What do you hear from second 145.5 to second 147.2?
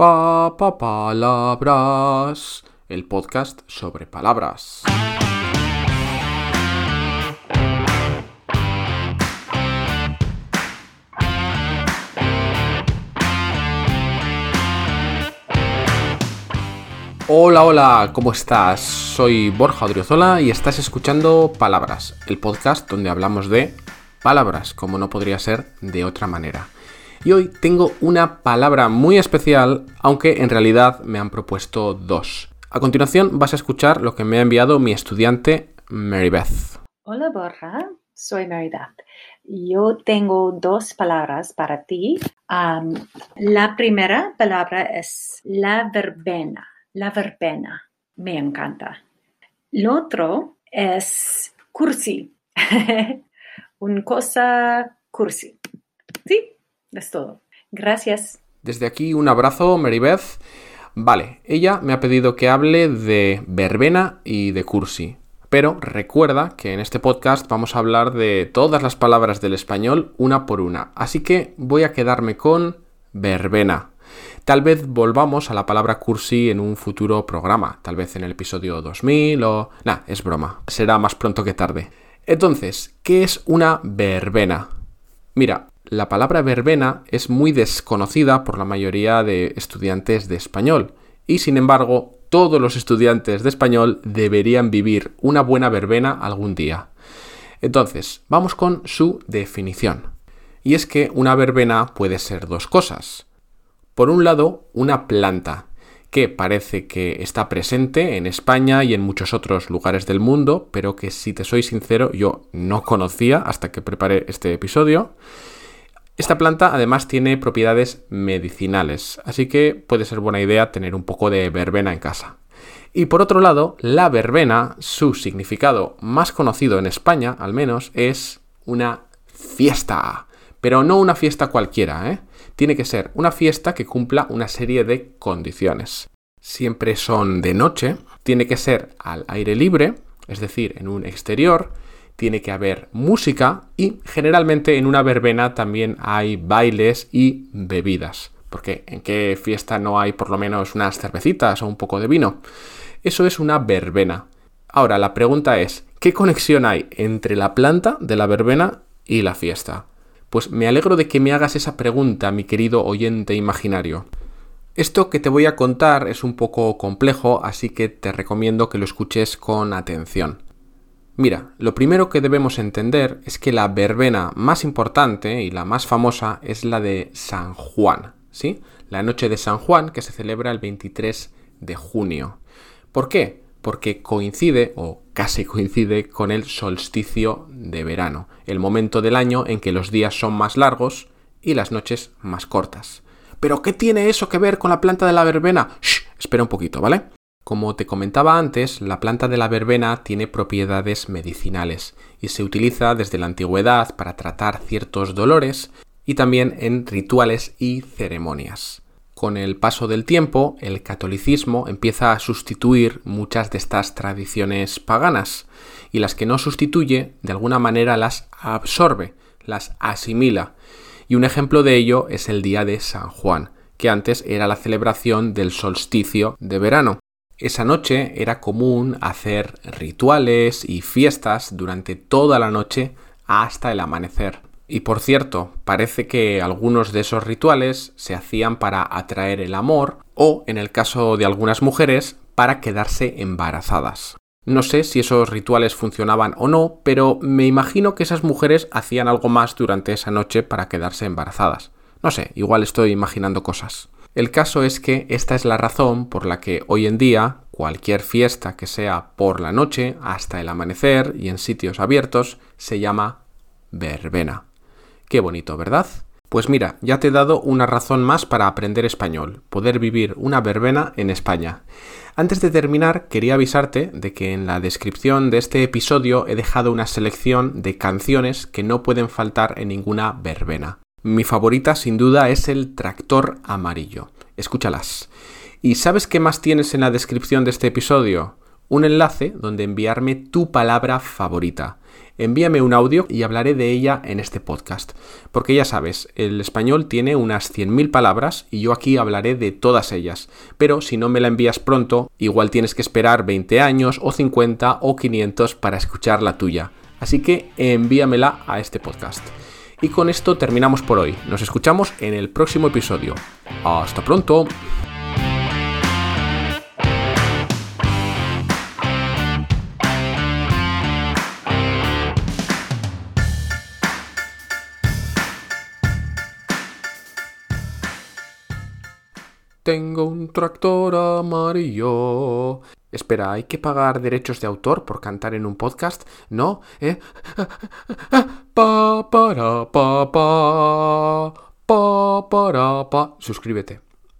también hay bailes